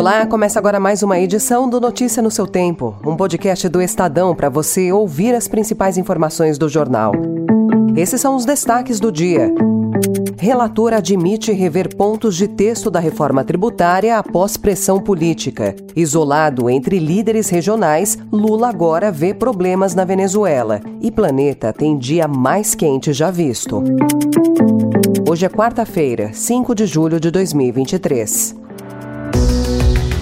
[0.00, 4.34] Olá, começa agora mais uma edição do Notícia no seu Tempo, um podcast do Estadão
[4.34, 7.12] para você ouvir as principais informações do jornal.
[7.94, 9.52] Esses são os destaques do dia.
[10.38, 15.76] Relator admite rever pontos de texto da reforma tributária após pressão política.
[15.94, 20.80] Isolado entre líderes regionais, Lula agora vê problemas na Venezuela.
[21.02, 23.84] E planeta tem dia mais quente já visto.
[25.28, 28.59] Hoje é quarta-feira, 5 de julho de 2023.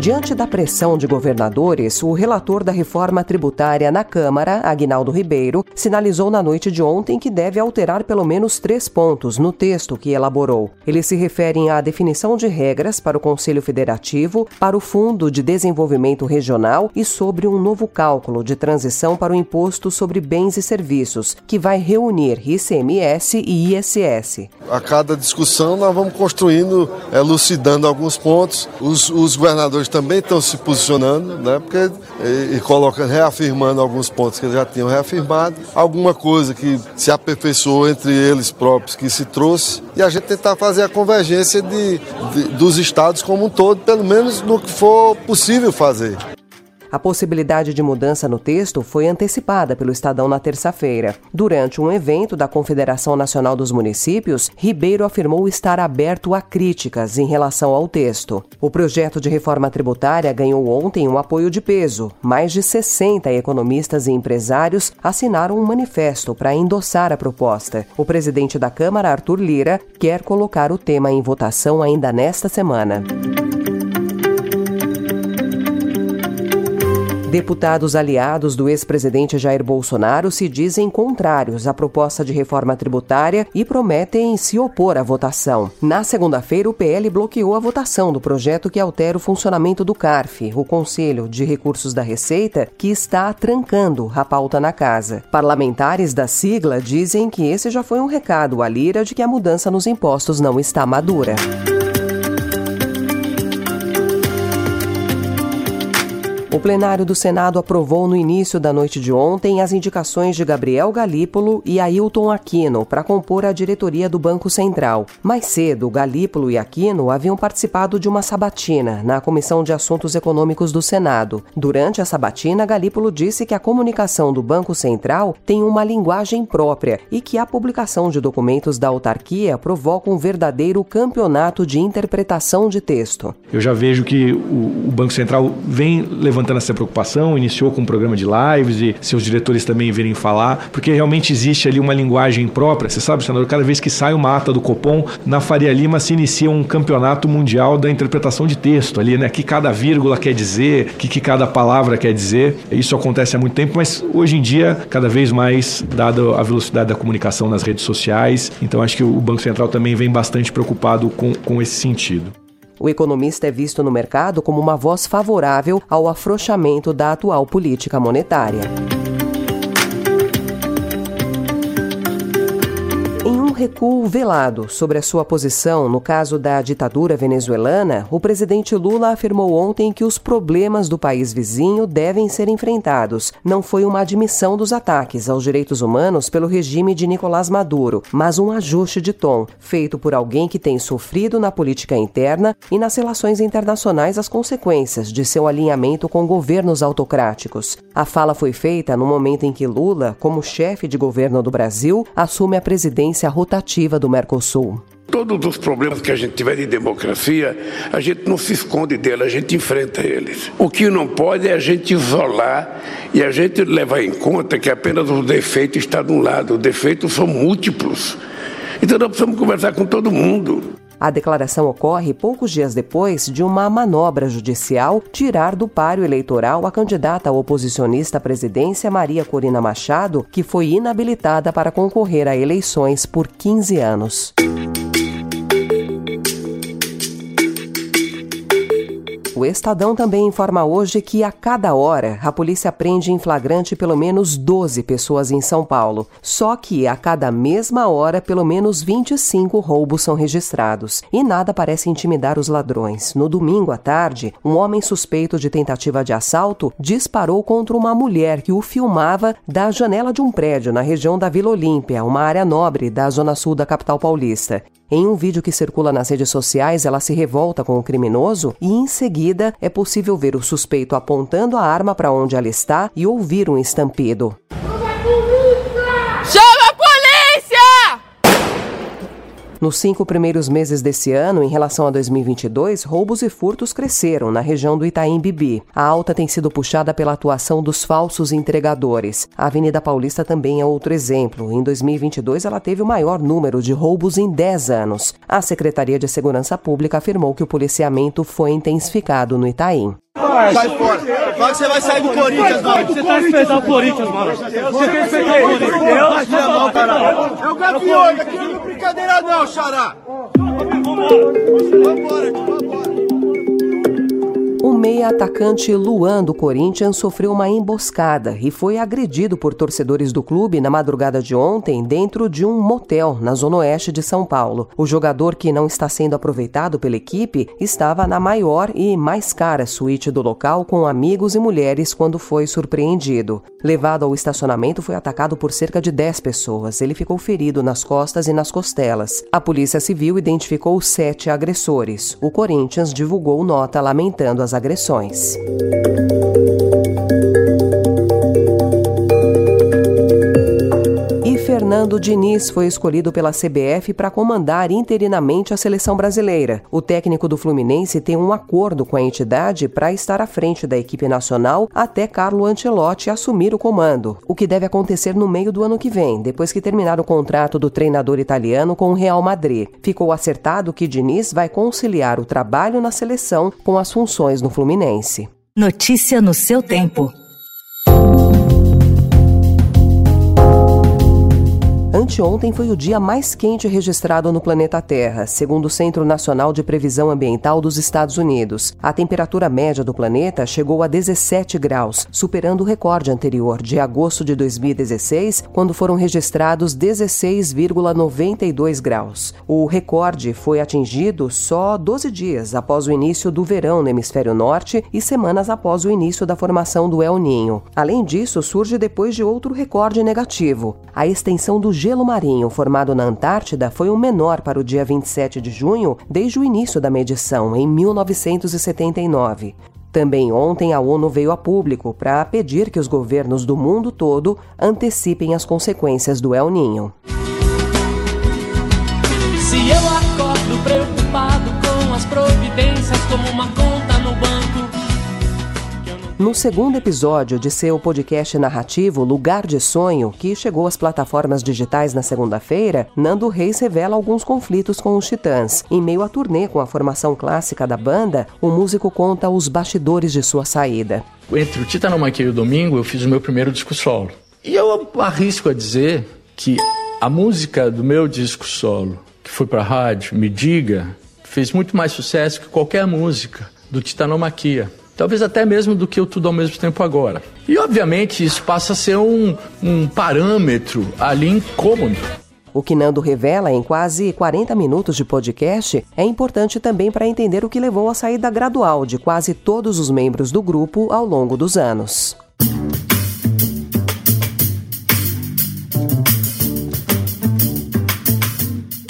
[0.00, 6.30] Diante da pressão de governadores, o relator da reforma tributária na Câmara, Agnaldo Ribeiro, sinalizou
[6.30, 10.70] na noite de ontem que deve alterar pelo menos três pontos no texto que elaborou.
[10.86, 15.42] Eles se referem à definição de regras para o Conselho Federativo, para o Fundo de
[15.42, 20.62] Desenvolvimento Regional e sobre um novo cálculo de transição para o Imposto sobre Bens e
[20.62, 24.48] Serviços, que vai reunir ICMS e ISS.
[24.70, 28.66] A cada discussão nós vamos construindo, elucidando alguns pontos.
[28.80, 31.58] Os, os governadores também estão se posicionando, né?
[31.58, 31.90] Porque
[32.24, 37.88] e, e reafirmando alguns pontos que eles já tinham reafirmado, alguma coisa que se aperfeiçoou
[37.88, 42.42] entre eles próprios que se trouxe e a gente tentar fazer a convergência de, de
[42.56, 46.16] dos estados como um todo, pelo menos no que for possível fazer.
[46.92, 51.14] A possibilidade de mudança no texto foi antecipada pelo Estadão na terça-feira.
[51.32, 57.26] Durante um evento da Confederação Nacional dos Municípios, Ribeiro afirmou estar aberto a críticas em
[57.26, 58.44] relação ao texto.
[58.60, 62.10] O projeto de reforma tributária ganhou ontem um apoio de peso.
[62.20, 67.86] Mais de 60 economistas e empresários assinaram um manifesto para endossar a proposta.
[67.96, 73.04] O presidente da Câmara, Arthur Lira, quer colocar o tema em votação ainda nesta semana.
[77.30, 83.64] Deputados aliados do ex-presidente Jair Bolsonaro se dizem contrários à proposta de reforma tributária e
[83.64, 85.70] prometem se opor à votação.
[85.80, 90.50] Na segunda-feira, o PL bloqueou a votação do projeto que altera o funcionamento do CARF,
[90.56, 95.22] o Conselho de Recursos da Receita, que está trancando a pauta na casa.
[95.30, 99.28] Parlamentares da sigla dizem que esse já foi um recado à Lira de que a
[99.28, 101.36] mudança nos impostos não está madura.
[106.52, 110.90] O plenário do Senado aprovou no início da noite de ontem as indicações de Gabriel
[110.90, 115.06] Galípolo e Ailton Aquino para compor a diretoria do Banco Central.
[115.22, 120.72] Mais cedo, Galípolo e Aquino haviam participado de uma sabatina na Comissão de Assuntos Econômicos
[120.72, 121.40] do Senado.
[121.56, 126.98] Durante a sabatina, Galípolo disse que a comunicação do Banco Central tem uma linguagem própria
[127.12, 132.80] e que a publicação de documentos da autarquia provoca um verdadeiro campeonato de interpretação de
[132.80, 133.32] texto.
[133.52, 137.84] Eu já vejo que o, Banco Central vem levando levantando essa preocupação, iniciou com um
[137.84, 142.48] programa de lives e seus diretores também virem falar, porque realmente existe ali uma linguagem
[142.48, 142.88] própria.
[142.88, 146.14] Você sabe, senador, cada vez que sai uma ata do Copom, na Faria Lima se
[146.14, 149.28] inicia um campeonato mundial da interpretação de texto ali, né?
[149.28, 152.56] Que cada vírgula quer dizer, que, que cada palavra quer dizer.
[152.70, 156.88] Isso acontece há muito tempo, mas hoje em dia, cada vez mais, dada a velocidade
[156.88, 161.10] da comunicação nas redes sociais, então acho que o Banco Central também vem bastante preocupado
[161.10, 162.32] com, com esse sentido.
[162.82, 168.00] O economista é visto no mercado como uma voz favorável ao afrouxamento da atual política
[168.00, 168.62] monetária.
[173.60, 179.52] Recuo velado sobre a sua posição no caso da ditadura venezuelana, o presidente Lula afirmou
[179.52, 183.34] ontem que os problemas do país vizinho devem ser enfrentados.
[183.44, 188.38] Não foi uma admissão dos ataques aos direitos humanos pelo regime de Nicolás Maduro, mas
[188.38, 192.96] um ajuste de tom, feito por alguém que tem sofrido na política interna e nas
[192.96, 197.76] relações internacionais as consequências de seu alinhamento com governos autocráticos.
[197.94, 202.06] A fala foi feita no momento em que Lula, como chefe de governo do Brasil,
[202.16, 203.49] assume a presidência rotativa
[203.98, 204.80] do Mercosul.
[205.10, 207.56] Todos os problemas que a gente tiver de democracia,
[207.92, 210.52] a gente não se esconde dele, a gente enfrenta eles.
[210.56, 212.80] O que não pode é a gente isolar
[213.12, 216.60] e a gente levar em conta que apenas o defeito está de um lado, os
[216.60, 218.16] defeitos são múltiplos.
[218.80, 220.79] Então nós precisamos conversar com todo mundo.
[221.00, 226.70] A declaração ocorre poucos dias depois de uma manobra judicial tirar do páreo eleitoral a
[226.70, 233.26] candidata oposicionista à presidência Maria Corina Machado, que foi inabilitada para concorrer a eleições por
[233.26, 234.34] 15 anos.
[239.40, 243.96] O Estadão também informa hoje que a cada hora a polícia prende em flagrante pelo
[243.96, 246.06] menos 12 pessoas em São Paulo.
[246.20, 251.02] Só que a cada mesma hora, pelo menos 25 roubos são registrados.
[251.10, 253.14] E nada parece intimidar os ladrões.
[253.14, 258.42] No domingo à tarde, um homem suspeito de tentativa de assalto disparou contra uma mulher
[258.42, 262.44] que o filmava da janela de um prédio na região da Vila Olímpia, uma área
[262.44, 264.62] nobre da zona sul da capital paulista.
[264.92, 268.66] Em um vídeo que circula nas redes sociais, ela se revolta com o criminoso e,
[268.72, 273.06] em seguida, é possível ver o suspeito apontando a arma para onde ela está e
[273.06, 274.36] ouvir um estampido.
[279.60, 284.40] Nos cinco primeiros meses desse ano, em relação a 2022, roubos e furtos cresceram na
[284.40, 285.62] região do Itaim Bibi.
[285.74, 289.28] A alta tem sido puxada pela atuação dos falsos entregadores.
[289.36, 291.52] A Avenida Paulista também é outro exemplo.
[291.52, 295.14] Em 2022, ela teve o maior número de roubos em 10 anos.
[295.28, 299.94] A Secretaria de Segurança Pública afirmou que o policiamento foi intensificado no Itaim.
[300.16, 301.00] Sai fora.
[301.34, 302.86] Fala que você vai sair do Corinthians, mano.
[302.86, 304.36] Você tá respeitar o Corinthians, mano.
[304.36, 305.72] Você quer respeitar o Corinthians?
[305.72, 306.10] Eu?
[306.10, 306.92] Vai chamar o cara.
[307.40, 309.96] É o Gaviões, aqui não é brincadeira não, xará.
[310.36, 311.08] Vambora,
[311.84, 312.89] vambora, vambora.
[314.62, 320.22] O meia atacante Luan do Corinthians sofreu uma emboscada e foi agredido por torcedores do
[320.22, 324.68] clube na madrugada de ontem dentro de um motel na zona oeste de São Paulo.
[324.76, 329.64] O jogador que não está sendo aproveitado pela equipe estava na maior e mais cara
[329.64, 333.42] suíte do local com amigos e mulheres quando foi surpreendido.
[333.64, 336.82] Levado ao estacionamento, foi atacado por cerca de 10 pessoas.
[336.82, 339.24] Ele ficou ferido nas costas e nas costelas.
[339.32, 342.16] A Polícia Civil identificou sete agressores.
[342.20, 345.36] O Corinthians divulgou nota lamentando as agressões.
[351.70, 356.64] Fernando Diniz foi escolhido pela CBF para comandar interinamente a seleção brasileira.
[356.68, 360.76] O técnico do Fluminense tem um acordo com a entidade para estar à frente da
[360.76, 365.62] equipe nacional até Carlo Ancelotti assumir o comando, o que deve acontecer no meio do
[365.62, 369.68] ano que vem, depois que terminar o contrato do treinador italiano com o Real Madrid.
[369.80, 375.28] Ficou acertado que Diniz vai conciliar o trabalho na seleção com as funções no Fluminense.
[375.56, 377.19] Notícia no seu tempo.
[381.92, 386.62] Anteontem foi o dia mais quente registrado no planeta Terra, segundo o Centro Nacional de
[386.62, 388.76] Previsão Ambiental dos Estados Unidos.
[388.80, 394.24] A temperatura média do planeta chegou a 17 graus, superando o recorde anterior de agosto
[394.24, 399.34] de 2016, quando foram registrados 16,92 graus.
[399.48, 404.84] O recorde foi atingido só 12 dias após o início do verão no hemisfério norte
[404.92, 407.64] e semanas após o início da formação do El Ninho.
[407.74, 413.04] Além disso, surge depois de outro recorde negativo, a extensão do gelo marinho formado na
[413.04, 417.56] Antártida foi o menor para o dia 27 de junho desde o início da medição,
[417.56, 419.54] em 1979.
[419.90, 424.36] Também ontem a ONU veio a público para pedir que os governos do mundo todo
[424.58, 426.92] antecipem as consequências do El Ninho.
[429.48, 433.48] Se eu acordo preocupado com as providências como uma
[436.20, 441.94] no segundo episódio de seu podcast narrativo Lugar de Sonho, que chegou às plataformas digitais
[441.94, 445.64] na segunda-feira, Nando Reis revela alguns conflitos com os Titãs.
[445.70, 450.12] Em meio à turnê com a formação clássica da banda, o músico conta os bastidores
[450.12, 451.02] de sua saída.
[451.32, 454.10] Entre o Titanomaquia e o Domingo, eu fiz o meu primeiro disco solo.
[454.44, 456.06] E eu arrisco a dizer
[456.36, 456.58] que
[457.00, 460.94] a música do meu disco solo, que foi para rádio, Me Diga,
[461.24, 466.04] fez muito mais sucesso que qualquer música do Titanomaquia talvez até mesmo do que o
[466.04, 467.22] tudo ao mesmo tempo agora.
[467.48, 471.96] E obviamente isso passa a ser um, um parâmetro ali incômodo.
[472.52, 477.46] O que Nando revela em quase 40 minutos de podcast é importante também para entender
[477.46, 481.34] o que levou à saída gradual de quase todos os membros do grupo ao longo
[481.34, 482.14] dos anos.